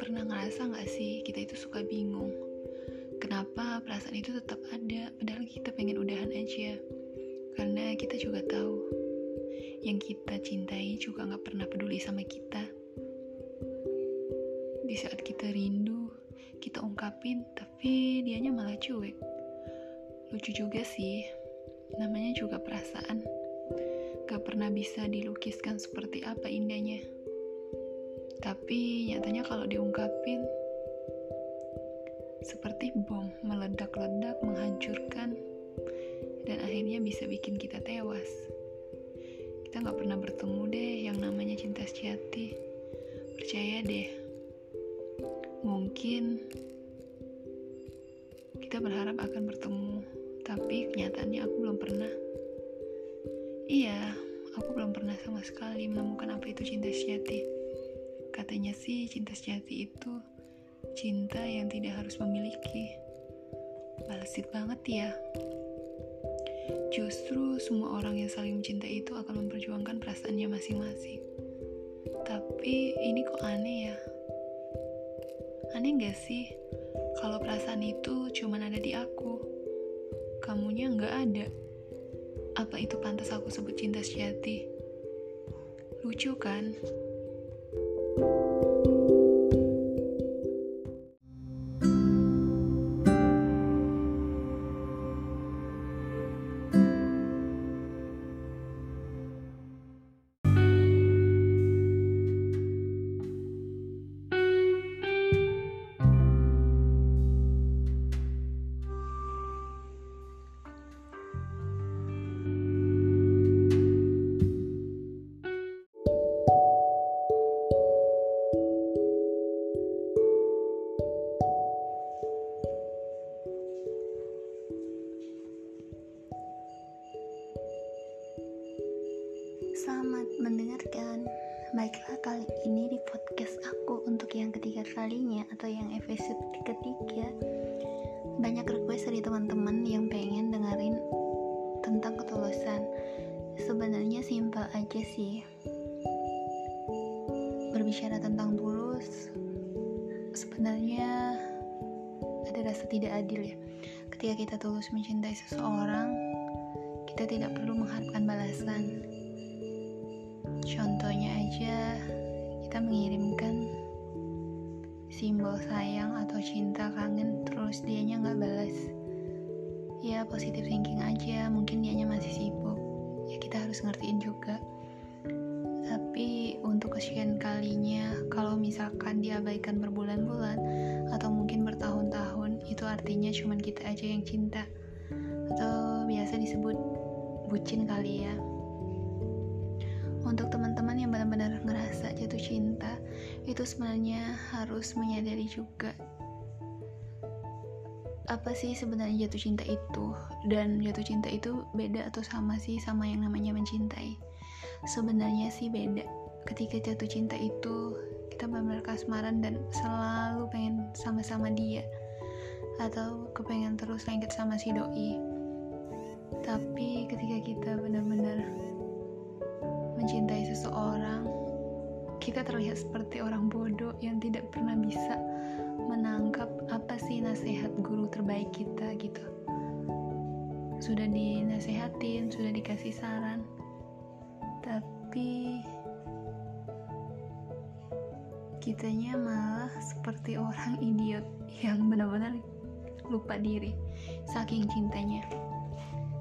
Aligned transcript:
pernah 0.00 0.24
ngerasa 0.24 0.72
gak 0.72 0.88
sih 0.88 1.20
kita 1.28 1.44
itu 1.44 1.60
suka 1.60 1.84
bingung? 1.84 2.32
Kenapa 3.20 3.84
perasaan 3.84 4.16
itu 4.16 4.32
tetap 4.32 4.56
ada 4.72 5.12
padahal 5.20 5.44
kita 5.44 5.76
pengen 5.76 6.00
udahan 6.00 6.32
aja? 6.32 6.80
Karena 7.52 7.92
kita 8.00 8.16
juga 8.16 8.40
tahu 8.48 8.80
yang 9.84 10.00
kita 10.00 10.40
cintai 10.40 10.96
juga 10.96 11.28
gak 11.28 11.44
pernah 11.44 11.68
peduli 11.68 12.00
sama 12.00 12.24
kita. 12.24 12.64
Di 14.88 14.96
saat 14.96 15.20
kita 15.20 15.52
rindu 15.52 16.08
kita 16.64 16.80
ungkapin 16.80 17.44
tapi 17.52 18.24
dianya 18.24 18.56
malah 18.56 18.80
cuek. 18.80 19.20
Lucu 20.32 20.50
juga 20.56 20.80
sih 20.80 21.28
namanya 22.00 22.40
juga 22.40 22.56
perasaan. 22.56 23.20
Gak 24.32 24.48
pernah 24.48 24.72
bisa 24.72 25.04
dilukiskan 25.04 25.76
seperti 25.76 26.24
apa 26.24 26.48
indahnya 26.48 27.19
tapi 28.40 29.12
nyatanya 29.12 29.44
kalau 29.44 29.68
diungkapin 29.68 30.40
seperti 32.40 32.96
bom 33.04 33.28
meledak-ledak 33.44 34.40
menghancurkan 34.40 35.36
dan 36.48 36.56
akhirnya 36.64 37.04
bisa 37.04 37.28
bikin 37.28 37.60
kita 37.60 37.84
tewas. 37.84 38.26
Kita 39.68 39.84
nggak 39.84 39.98
pernah 40.00 40.18
bertemu 40.18 40.60
deh 40.72 40.92
yang 41.06 41.20
namanya 41.20 41.54
cinta 41.60 41.84
sejati. 41.84 42.56
Percaya 43.36 43.84
deh 43.84 44.08
mungkin 45.60 46.40
kita 48.56 48.80
berharap 48.80 49.20
akan 49.20 49.42
bertemu 49.44 49.96
tapi 50.48 50.88
kenyataannya 50.96 51.44
aku 51.44 51.54
belum 51.60 51.76
pernah. 51.76 52.12
Iya 53.68 54.16
aku 54.56 54.74
belum 54.74 54.96
pernah 54.96 55.14
sama 55.22 55.44
sekali 55.44 55.86
menemukan 55.86 56.40
apa 56.40 56.50
itu 56.50 56.74
cinta 56.74 56.90
sejati 56.90 57.59
Katanya 58.30 58.72
sih 58.72 59.06
cinta 59.10 59.34
sejati 59.36 59.90
itu 59.90 60.12
cinta 60.96 61.42
yang 61.42 61.68
tidak 61.68 62.00
harus 62.00 62.16
memiliki. 62.18 62.94
Balesit 64.08 64.48
banget 64.50 64.80
ya. 64.86 65.10
Justru 66.90 67.58
semua 67.62 68.02
orang 68.02 68.18
yang 68.18 68.30
saling 68.30 68.58
mencintai 68.58 69.04
itu 69.04 69.14
akan 69.14 69.46
memperjuangkan 69.46 70.02
perasaannya 70.02 70.48
masing-masing. 70.50 71.22
Tapi 72.26 72.94
ini 72.98 73.22
kok 73.26 73.42
aneh 73.42 73.78
ya? 73.90 73.96
Aneh 75.78 75.94
gak 76.02 76.18
sih 76.18 76.50
kalau 77.20 77.36
perasaan 77.36 77.84
itu 77.84 78.32
cuma 78.32 78.56
ada 78.56 78.80
di 78.80 78.96
aku? 78.96 79.38
Kamunya 80.40 80.88
nggak 80.88 81.14
ada. 81.14 81.46
Apa 82.56 82.80
itu 82.80 82.96
pantas 82.98 83.30
aku 83.30 83.52
sebut 83.52 83.76
cinta 83.76 84.00
sejati? 84.00 84.66
Lucu 86.00 86.32
kan? 86.40 86.72
Selamat 129.80 130.28
mendengarkan. 130.36 131.24
Baiklah 131.72 132.20
kali 132.20 132.44
ini 132.68 132.92
di 132.92 133.00
podcast 133.08 133.56
aku 133.64 134.04
untuk 134.04 134.28
yang 134.36 134.52
ketiga 134.52 134.84
kalinya 134.92 135.40
atau 135.56 135.72
yang 135.72 135.88
episode 135.96 136.36
ketiga 136.68 137.24
banyak 138.44 138.68
request 138.68 139.08
dari 139.08 139.24
teman-teman 139.24 139.80
yang 139.88 140.04
pengen 140.12 140.52
dengerin 140.52 141.00
tentang 141.80 142.12
ketulusan. 142.20 142.84
Sebenarnya 143.56 144.20
simpel 144.20 144.68
aja 144.76 145.00
sih. 145.16 145.40
Berbicara 147.72 148.20
tentang 148.20 148.60
tulus 148.60 149.32
sebenarnya 150.36 151.40
ada 152.52 152.60
rasa 152.68 152.84
tidak 152.92 153.16
adil 153.16 153.48
ya. 153.48 153.56
Ketika 154.12 154.34
kita 154.44 154.54
tulus 154.60 154.92
mencintai 154.92 155.32
seseorang, 155.32 156.12
kita 157.08 157.24
tidak 157.24 157.56
perlu 157.56 157.80
mengharapkan 157.80 158.28
balasan 158.28 159.09
Contohnya 160.60 161.32
aja, 161.40 161.96
kita 162.68 162.84
mengirimkan 162.84 163.64
simbol 165.08 165.56
sayang 165.56 166.12
atau 166.20 166.36
cinta 166.36 166.92
kangen 166.92 167.48
terus 167.48 167.80
dianya 167.80 168.20
nggak 168.20 168.38
balas. 168.44 168.76
Ya 170.04 170.24
positif 170.28 170.68
thinking 170.68 171.00
aja, 171.00 171.48
mungkin 171.48 171.80
dianya 171.80 172.04
masih 172.04 172.28
sibuk. 172.28 172.76
Ya 173.32 173.40
kita 173.40 173.56
harus 173.56 173.80
ngertiin 173.80 174.20
juga. 174.20 174.60
Tapi 175.88 176.60
untuk 176.60 176.96
kesekian 176.96 177.40
kalinya, 177.40 178.12
kalau 178.28 178.54
misalkan 178.54 179.24
diabaikan 179.24 179.80
berbulan-bulan 179.80 180.60
atau 181.08 181.32
mungkin 181.32 181.64
bertahun-tahun, 181.64 182.60
itu 182.68 182.84
artinya 182.84 183.32
cuma 183.32 183.56
kita 183.56 183.80
aja 183.88 184.04
yang 184.04 184.24
cinta. 184.24 184.68
Atau 185.56 186.04
biasa 186.04 186.36
disebut 186.36 186.76
bucin 187.50 187.88
kali 187.88 188.28
ya 188.28 188.49
untuk 190.24 190.52
teman-teman 190.52 190.96
yang 191.00 191.10
benar-benar 191.10 191.62
ngerasa 191.64 192.12
jatuh 192.16 192.40
cinta 192.40 193.00
itu 193.48 193.64
sebenarnya 193.64 194.36
harus 194.52 194.92
menyadari 194.96 195.48
juga 195.48 195.96
apa 198.30 198.54
sih 198.54 198.78
sebenarnya 198.78 199.26
jatuh 199.26 199.42
cinta 199.42 199.66
itu. 199.66 200.14
Dan 200.46 200.78
jatuh 200.78 201.02
cinta 201.02 201.26
itu 201.26 201.66
beda 201.74 202.06
atau 202.06 202.22
sama 202.22 202.54
sih 202.62 202.78
sama 202.78 203.02
yang 203.02 203.26
namanya 203.26 203.50
mencintai? 203.50 204.14
Sebenarnya 204.86 205.50
sih 205.50 205.66
beda. 205.66 206.06
Ketika 206.46 206.78
jatuh 206.78 207.10
cinta 207.10 207.34
itu 207.34 207.98
kita 208.30 208.46
benar-benar 208.46 208.86
kasmaran 208.86 209.42
dan 209.42 209.58
selalu 209.74 210.46
pengen 210.54 210.86
sama-sama 210.94 211.50
dia. 211.50 211.82
Atau 212.78 213.28
kepengen 213.34 213.74
terus 213.74 214.06
lengket 214.06 214.30
sama 214.30 214.54
si 214.56 214.70
doi. 214.70 215.18
Tapi 216.46 217.10
ketika 217.10 217.36
kita 222.20 222.44
terlihat 222.44 222.76
seperti 222.76 223.24
orang 223.24 223.48
bodoh 223.48 223.96
yang 224.04 224.20
tidak 224.20 224.44
pernah 224.52 224.76
bisa 224.76 225.16
menangkap 225.88 226.46
apa 226.68 227.00
sih 227.00 227.24
nasihat 227.24 227.72
guru 227.80 228.06
terbaik 228.12 228.52
kita 228.52 228.92
gitu. 229.00 229.24
Sudah 230.84 231.08
dinasehatin, 231.08 232.28
sudah 232.28 232.52
dikasih 232.52 232.92
saran, 232.92 233.40
tapi 234.60 235.64
kitanya 238.60 239.16
malah 239.16 239.72
seperti 239.80 240.36
orang 240.36 240.76
idiot 240.84 241.24
yang 241.64 241.88
benar-benar 241.88 242.36
lupa 243.08 243.40
diri 243.40 243.72
saking 244.28 244.68
cintanya. 244.68 245.24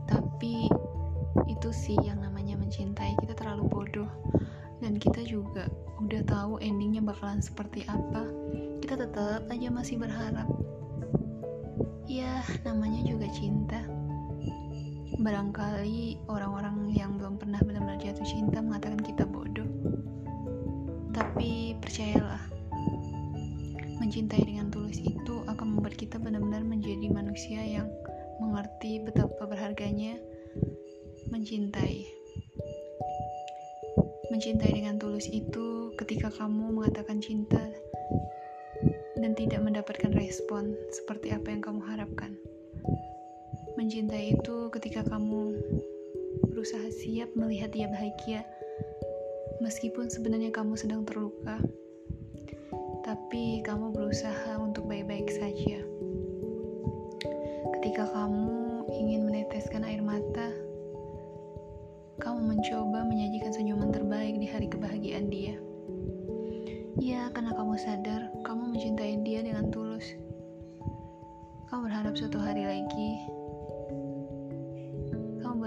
Tapi 0.08 0.72
itu 1.52 1.70
sih 1.76 2.00
yang 2.00 2.24
namanya 2.24 2.56
mencintai 2.56 3.20
kita 3.20 3.36
terlalu 3.36 3.68
bodoh 3.68 4.10
dan 4.80 4.96
kita 4.96 5.28
juga 5.28 5.68
udah 6.00 6.22
tahu 6.24 6.58
endingnya 6.64 7.04
bakalan 7.04 7.44
seperti 7.44 7.84
apa 7.86 8.24
kita 8.90 9.06
tetap 9.06 9.46
aja 9.54 9.70
masih 9.70 10.02
berharap. 10.02 10.50
Ya 12.10 12.42
namanya 12.66 13.06
juga 13.06 13.30
cinta. 13.30 13.86
Barangkali 15.22 16.26
orang-orang 16.26 16.90
yang 16.98 17.22
belum 17.22 17.38
pernah 17.38 17.62
benar-benar 17.62 18.02
jatuh 18.02 18.26
cinta 18.26 18.66
mengatakan 18.66 18.98
kita 18.98 19.30
bodoh. 19.30 19.70
Tapi 21.14 21.78
percayalah 21.78 22.42
mencintai 24.02 24.42
dengan 24.42 24.74
tulus 24.74 24.98
itu 24.98 25.46
akan 25.46 25.78
membuat 25.78 25.94
kita 25.94 26.18
benar-benar 26.18 26.66
menjadi 26.66 27.14
manusia 27.14 27.62
yang 27.62 27.86
mengerti 28.42 29.06
betapa 29.06 29.46
berharganya 29.46 30.18
mencintai. 31.30 32.10
Mencintai 34.34 34.82
dengan 34.82 34.98
tulus 34.98 35.30
itu 35.30 35.69
ketika 36.00 36.32
kamu 36.32 36.80
mengatakan 36.80 37.20
cinta 37.20 37.60
dan 39.20 39.36
tidak 39.36 39.60
mendapatkan 39.60 40.16
respon 40.16 40.72
seperti 40.96 41.36
apa 41.36 41.52
yang 41.52 41.60
kamu 41.60 41.84
harapkan. 41.84 42.40
Mencintai 43.76 44.32
itu 44.40 44.72
ketika 44.72 45.04
kamu 45.04 45.60
berusaha 46.48 46.88
siap 46.88 47.28
melihat 47.36 47.76
dia 47.76 47.92
bahagia, 47.92 48.48
meskipun 49.60 50.08
sebenarnya 50.08 50.56
kamu 50.56 50.80
sedang 50.80 51.04
terluka, 51.04 51.60
tapi 53.04 53.60
kamu 53.68 53.92
berusaha 53.92 54.56
untuk 54.56 54.88
baik-baik 54.88 55.28
saja. 55.28 55.84
Ketika 57.76 58.08
kamu 58.16 58.88
ingin 58.88 59.28
meneteskan 59.28 59.84
air 59.84 60.00
mata, 60.00 60.48
kamu 62.24 62.56
mencoba 62.56 63.04
menyajikan 63.04 63.52
senyuman 63.52 63.92
terbaik 63.92 64.40
di 64.40 64.48
hari 64.48 64.72
kebahagiaan 64.72 65.28
dia. 65.28 65.60
Ya, 67.00 67.32
karena 67.32 67.56
kamu 67.56 67.76
sadar 67.80 68.22
kamu 68.44 68.76
mencintai 68.76 69.24
dia 69.24 69.40
dengan 69.42 69.72
tulus. 69.72 70.06
Kamu 71.72 71.88
berharap 71.88 72.14
suatu 72.16 72.38
hari 72.38 72.68
lagi 72.68 73.40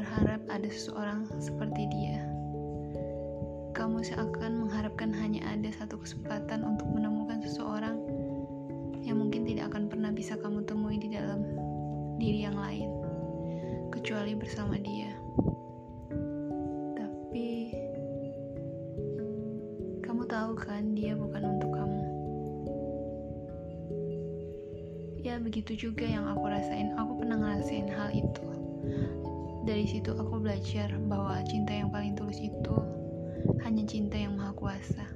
berharap 0.03 0.43
ada 0.51 0.67
seseorang 0.67 1.31
seperti 1.39 1.87
dia. 1.95 2.27
Kamu 3.71 4.03
seakan 4.03 4.67
mengharapkan 4.67 5.15
hanya 5.15 5.47
ada 5.47 5.71
satu 5.71 5.95
kesempatan 6.03 6.67
untuk 6.67 6.91
menemukan 6.91 7.39
seseorang 7.39 8.03
yang 9.07 9.23
mungkin 9.23 9.47
tidak 9.47 9.71
akan 9.71 9.87
pernah 9.87 10.11
bisa 10.11 10.35
kamu 10.35 10.67
temui 10.67 10.99
di 10.99 11.15
dalam 11.15 11.47
diri 12.19 12.43
yang 12.43 12.59
lain, 12.59 12.91
kecuali 13.95 14.35
bersama 14.35 14.75
begitu 25.53 25.93
juga 25.93 26.09
yang 26.09 26.25
aku 26.33 26.49
rasain. 26.49 26.97
Aku 26.97 27.21
pernah 27.21 27.37
ngerasain 27.37 27.85
hal 27.93 28.09
itu 28.17 28.53
dari 29.63 29.87
situ 29.87 30.11
aku 30.11 30.43
belajar 30.43 30.91
bahwa 31.07 31.39
cinta 31.47 31.71
yang 31.71 31.93
paling 31.95 32.19
tulus 32.19 32.41
itu 32.43 32.75
hanya 33.63 33.87
cinta 33.87 34.19
yang 34.19 34.35
maha 34.35 34.51
kuasa. 34.59 35.07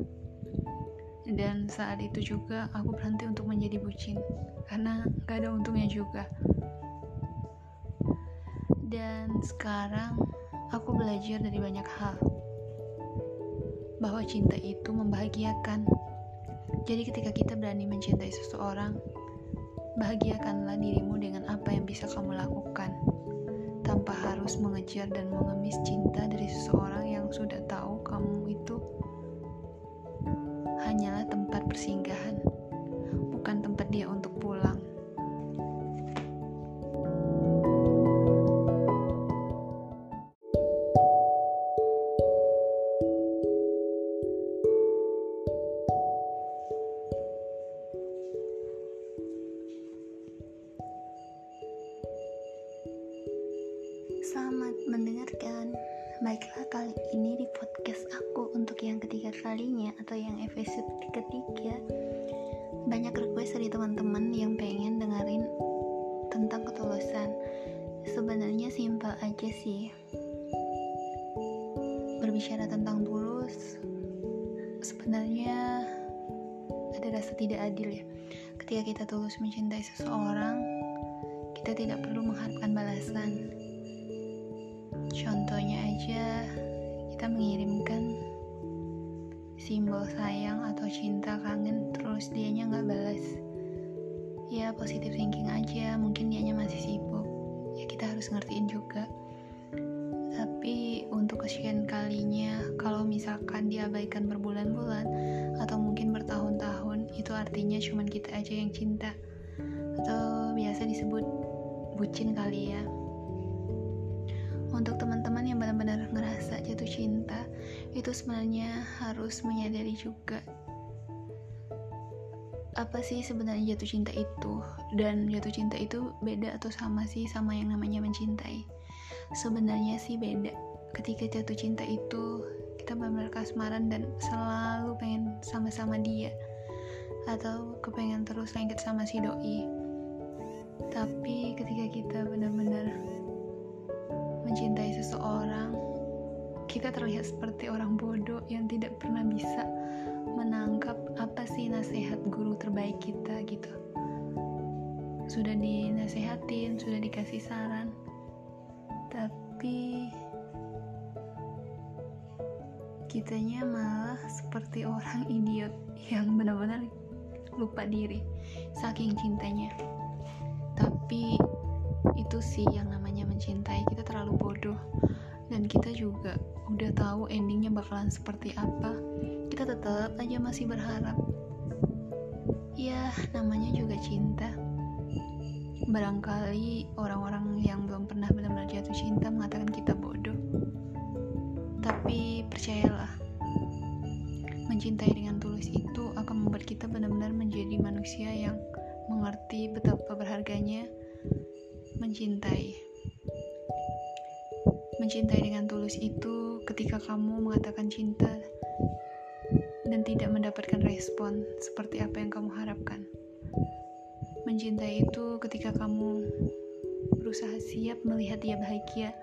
Dan 1.26 1.66
saat 1.66 1.98
itu 1.98 2.36
juga 2.36 2.70
aku 2.70 2.94
berhenti 2.94 3.26
untuk 3.26 3.50
menjadi 3.50 3.82
bucin 3.82 4.20
karena 4.70 5.02
gak 5.26 5.42
ada 5.42 5.50
untungnya 5.50 5.90
juga. 5.90 6.30
Dan 8.86 9.34
sekarang 9.42 10.14
aku 10.70 10.94
belajar 10.94 11.42
dari 11.42 11.58
banyak 11.58 11.88
hal 11.98 12.14
bahwa 13.98 14.22
cinta 14.22 14.54
itu 14.54 14.94
membahagiakan. 14.94 15.82
Jadi 16.86 17.02
ketika 17.10 17.34
kita 17.34 17.58
berani 17.58 17.82
mencintai 17.90 18.30
seseorang, 18.30 18.94
bahagiakanlah 19.96 20.76
dirimu 20.76 21.16
dengan 21.16 21.48
apa 21.48 21.72
yang 21.72 21.88
bisa 21.88 22.04
kamu 22.04 22.36
lakukan. 22.36 22.92
Tanpa 23.80 24.12
harus 24.12 24.60
mengejar 24.60 25.08
dan 25.08 25.32
mengemis 25.32 25.78
cinta 25.88 26.28
dari 26.28 26.46
seseorang 26.52 27.06
yang 27.08 27.26
sudah 27.32 27.64
tahu 27.64 28.04
kamu 28.04 28.52
itu 28.52 28.76
hanyalah 30.84 31.24
tempat 31.32 31.64
persinggahan, 31.64 32.36
bukan 33.32 33.64
tempat 33.64 33.88
dia 33.88 34.04
untuk 34.04 34.35
untuk 58.76 58.92
yang 58.92 59.00
ketiga 59.00 59.32
kalinya 59.40 59.88
atau 60.04 60.20
yang 60.20 60.36
episode 60.44 60.84
ketiga 61.08 61.80
banyak 62.84 63.16
request 63.16 63.56
dari 63.56 63.72
teman-teman 63.72 64.36
yang 64.36 64.52
pengen 64.60 65.00
dengerin 65.00 65.48
tentang 66.28 66.60
ketulusan. 66.68 67.32
Sebenarnya 68.04 68.68
simpel 68.68 69.16
aja 69.24 69.48
sih. 69.64 69.88
Berbicara 72.20 72.68
tentang 72.68 73.00
tulus 73.08 73.80
sebenarnya 74.84 75.88
ada 77.00 77.08
rasa 77.16 77.32
tidak 77.40 77.64
adil 77.72 77.96
ya. 77.96 78.04
Ketika 78.60 78.82
kita 78.92 79.02
tulus 79.08 79.40
mencintai 79.40 79.88
seseorang, 79.88 80.60
kita 81.56 81.72
tidak 81.72 82.04
perlu 82.04 82.28
mengharapkan 82.28 82.76
balasan 82.76 83.56
Contohnya 85.16 85.80
aja, 85.80 86.44
kita 87.16 87.24
mengirimkan 87.24 88.35
simbol 89.66 90.06
sayang 90.14 90.62
atau 90.62 90.86
cinta 90.86 91.42
kangen 91.42 91.90
terus 91.90 92.30
dianya 92.30 92.70
nggak 92.70 92.86
balas. 92.86 93.24
Ya 94.46 94.70
positif 94.70 95.10
thinking 95.10 95.50
aja, 95.50 95.98
mungkin 95.98 96.30
dianya 96.30 96.54
masih 96.54 96.78
sibuk. 96.78 97.26
Ya 97.74 97.90
kita 97.90 98.14
harus 98.14 98.30
ngertiin 98.30 98.70
juga. 98.70 99.10
Tapi 100.38 101.10
untuk 101.10 101.42
kesekian 101.42 101.82
kalinya, 101.82 102.62
kalau 102.78 103.02
misalkan 103.02 103.66
diabaikan 103.66 104.30
berbulan-bulan 104.30 105.06
atau 105.58 105.82
mungkin 105.82 106.14
bertahun-tahun, 106.14 107.10
itu 107.18 107.34
artinya 107.34 107.82
cuma 107.82 108.06
kita 108.06 108.30
aja 108.38 108.54
yang 108.54 108.70
cinta. 108.70 109.10
Atau 109.98 110.54
biasa 110.54 110.86
disebut 110.86 111.26
bucin 111.98 112.38
kali 112.38 112.70
ya 112.70 112.86
untuk 114.76 115.00
teman-teman 115.00 115.48
yang 115.48 115.58
benar-benar 115.58 116.04
ngerasa 116.12 116.60
jatuh 116.60 116.84
cinta 116.84 117.48
itu 117.92 118.10
sebenarnya 118.10 118.82
harus 118.98 119.44
menyadari 119.46 119.94
juga. 119.94 120.40
Apa 122.76 123.00
sih 123.00 123.24
sebenarnya 123.24 123.72
jatuh 123.72 123.88
cinta 123.88 124.12
itu? 124.12 124.60
Dan 125.00 125.32
jatuh 125.32 125.48
cinta 125.48 125.80
itu 125.80 126.12
beda 126.20 126.60
atau 126.60 126.68
sama 126.68 127.08
sih 127.08 127.24
sama 127.24 127.56
yang 127.56 127.72
namanya 127.72 128.04
mencintai? 128.04 128.68
Sebenarnya 129.32 129.96
sih 129.96 130.20
beda. 130.20 130.52
Ketika 130.92 131.24
jatuh 131.28 131.56
cinta 131.56 131.84
itu 131.88 132.44
kita 132.76 132.92
benar-benar 132.92 133.32
kasmaran 133.32 133.88
dan 133.88 134.04
selalu 134.20 134.92
pengen 135.00 135.40
sama-sama 135.40 135.96
dia. 135.96 136.28
Atau 137.24 137.80
kepengen 137.80 138.28
terus 138.28 138.52
lengket 138.52 138.76
sama 138.76 139.08
si 139.08 139.24
doi. 139.24 139.64
Tapi 140.92 141.56
ketika 141.56 141.86
kita 141.96 142.18
benar-benar 142.28 142.92
mencintai 144.44 144.94
seseorang, 145.00 145.85
kita 146.76 146.92
terlihat 146.92 147.24
seperti 147.24 147.72
orang 147.72 147.96
bodoh 147.96 148.44
yang 148.52 148.68
tidak 148.68 149.00
pernah 149.00 149.24
bisa 149.24 149.64
menangkap 150.36 150.92
apa 151.16 151.48
sih 151.48 151.72
nasihat 151.72 152.20
guru 152.28 152.52
terbaik 152.60 153.00
kita 153.00 153.40
gitu. 153.48 153.72
Sudah 155.24 155.56
dinasehatin, 155.56 156.76
sudah 156.76 157.00
dikasih 157.00 157.40
saran, 157.40 157.88
tapi 159.08 160.12
kitanya 163.08 163.64
malah 163.64 164.20
seperti 164.28 164.84
orang 164.84 165.24
idiot 165.32 165.72
yang 166.12 166.36
benar-benar 166.36 166.84
lupa 167.56 167.88
diri 167.88 168.20
saking 168.76 169.16
cintanya. 169.16 169.72
Tapi 170.76 171.40
itu 172.20 172.38
sih 172.44 172.68
yang 172.68 172.92
namanya 172.92 173.24
mencintai 173.24 173.88
kita 173.88 174.04
terlalu 174.04 174.36
bodoh 174.36 174.76
dan 175.50 175.70
kita 175.70 175.94
juga 175.94 176.34
udah 176.66 176.90
tahu 176.98 177.30
endingnya 177.30 177.70
bakalan 177.70 178.10
seperti 178.10 178.50
apa. 178.58 178.94
Kita 179.52 179.62
tetap 179.66 180.18
aja 180.18 180.36
masih 180.42 180.66
berharap. 180.66 181.14
Ya 182.74 183.14
namanya 183.30 183.70
juga 183.72 183.96
cinta. 184.02 184.50
Barangkali 185.86 186.90
orang-orang 186.98 187.62
yang 187.62 187.86
belum 187.86 188.10
pernah 188.10 188.26
benar-benar 188.34 188.66
jatuh 188.66 188.96
cinta 188.96 189.30
mengatakan 189.30 189.70
kita 189.70 189.94
bodoh. 189.94 190.34
Tapi 191.80 192.42
percayalah 192.50 193.14
mencintai 194.66 195.14
dengan 195.14 195.38
tulus 195.38 195.70
itu 195.70 196.10
akan 196.18 196.46
membuat 196.46 196.66
kita 196.66 196.90
benar-benar 196.90 197.30
menjadi 197.30 197.78
manusia 197.78 198.28
yang 198.34 198.58
mengerti 199.06 199.70
betapa 199.70 200.18
berharganya 200.18 200.90
mencintai. 202.02 202.85
Mencintai 205.06 205.38
dengan 205.38 205.70
tulus 205.70 205.94
itu 206.02 206.58
ketika 206.66 206.98
kamu 206.98 207.38
mengatakan 207.38 207.86
cinta 207.86 208.42
dan 209.86 210.02
tidak 210.02 210.34
mendapatkan 210.34 210.82
respon 210.82 211.46
seperti 211.62 212.02
apa 212.02 212.18
yang 212.18 212.26
kamu 212.26 212.50
harapkan. 212.50 213.06
Mencintai 214.50 215.06
itu 215.06 215.38
ketika 215.38 215.70
kamu 215.78 216.26
berusaha 217.22 217.54
siap 217.54 218.02
melihat 218.02 218.42
dia 218.42 218.58
bahagia, 218.58 219.14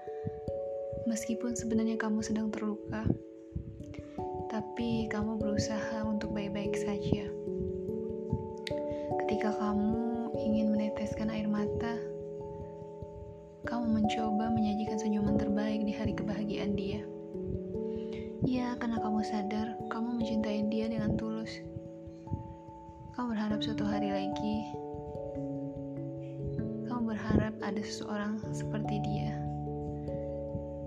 meskipun 1.04 1.52
sebenarnya 1.52 2.00
kamu 2.00 2.24
sedang 2.24 2.48
terluka, 2.48 3.04
tapi 4.48 5.12
kamu 5.12 5.36
berusaha 5.36 6.00
untuk 6.08 6.32
baik-baik 6.32 6.80
saja. 6.80 7.28
Ketika 9.28 9.52
kamu 9.60 10.03
sadar 19.24 19.80
kamu 19.88 20.20
mencintai 20.20 20.68
dia 20.68 20.92
dengan 20.92 21.16
tulus. 21.16 21.64
Kamu 23.16 23.32
berharap 23.32 23.64
suatu 23.64 23.88
hari 23.88 24.12
lagi 24.12 24.58
kamu 27.04 27.20
berharap 27.20 27.56
ada 27.60 27.82
seseorang 27.84 28.40
seperti 28.56 29.00
dia. 29.04 29.36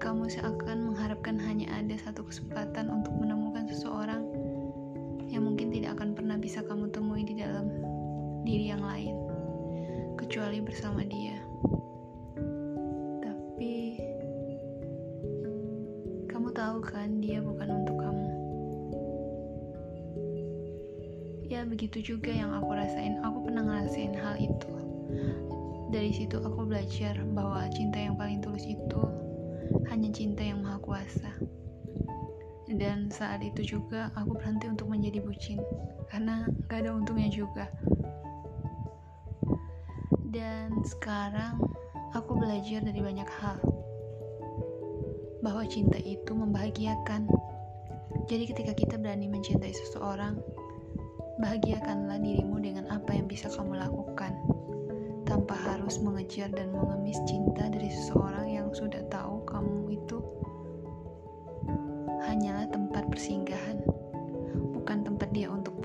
Kamu 0.01 0.29
seakan 0.29 0.93
mengharapkan 0.93 1.37
hanya 1.41 1.69
ada 1.77 1.93
satu 1.97 2.25
kesempatan 2.25 2.89
untuk 2.89 3.13
menemukan 3.21 3.69
seseorang 3.69 4.25
yang 5.29 5.45
mungkin 5.45 5.69
tidak 5.73 6.01
akan 6.01 6.17
pernah 6.17 6.41
bisa 6.41 6.65
kamu 6.65 6.89
temui 6.89 7.21
di 7.21 7.37
dalam 7.37 7.69
diri 8.49 8.73
yang 8.73 8.81
lain, 8.81 9.13
kecuali 10.17 10.65
bersama 10.65 11.05
dia. 11.05 11.36
Begitu 21.77 22.17
juga 22.17 22.33
yang 22.33 22.57
aku 22.57 22.73
rasain. 22.73 23.21
Aku 23.21 23.45
pernah 23.45 23.61
ngerasain 23.61 24.17
hal 24.17 24.41
itu. 24.41 24.73
Dari 25.93 26.09
situ 26.09 26.41
aku 26.41 26.65
belajar 26.65 27.21
bahwa 27.37 27.69
cinta 27.69 28.01
yang 28.01 28.17
paling 28.17 28.41
tulus 28.41 28.65
itu 28.65 29.03
hanya 29.93 30.09
cinta 30.09 30.41
yang 30.41 30.65
maha 30.65 30.81
kuasa. 30.81 31.29
Dan 32.73 33.13
saat 33.13 33.45
itu 33.45 33.77
juga 33.77 34.09
aku 34.17 34.41
berhenti 34.41 34.73
untuk 34.73 34.89
menjadi 34.89 35.21
bucin 35.21 35.61
karena 36.09 36.49
gak 36.73 36.89
ada 36.89 36.97
untungnya 36.97 37.29
juga. 37.29 37.69
Dan 40.33 40.81
sekarang 40.81 41.61
aku 42.17 42.41
belajar 42.41 42.81
dari 42.89 43.05
banyak 43.05 43.29
hal 43.37 43.61
bahwa 45.45 45.61
cinta 45.69 46.01
itu 46.01 46.33
membahagiakan. 46.33 47.29
Jadi 48.33 48.49
ketika 48.49 48.73
kita 48.73 48.97
berani 48.97 49.29
mencintai 49.29 49.77
seseorang, 49.77 50.41
bahagiakanlah 51.37 52.17
dirimu 52.17 52.57
dengan 52.65 52.89
apa 52.89 53.13
yang 53.13 53.29
bisa 53.29 53.53
kamu 53.53 53.77
lakukan, 53.77 54.33
tanpa 55.29 55.53
harus 55.53 56.01
mengejar 56.01 56.49
dan 56.49 56.73
mengemis 56.73 57.21
cinta 57.29 57.69
dari 57.69 57.93
seseorang 57.93 58.49
yang 58.49 58.69
sudah 58.73 59.05
tahu 59.13 59.45
kamu 59.45 60.01
itu 60.01 60.19
hanyalah 62.25 62.65
tempat 62.73 63.05
persinggahan, 63.13 63.85
bukan 64.73 65.05
tempat 65.05 65.29
dia 65.37 65.53
untuk 65.53 65.76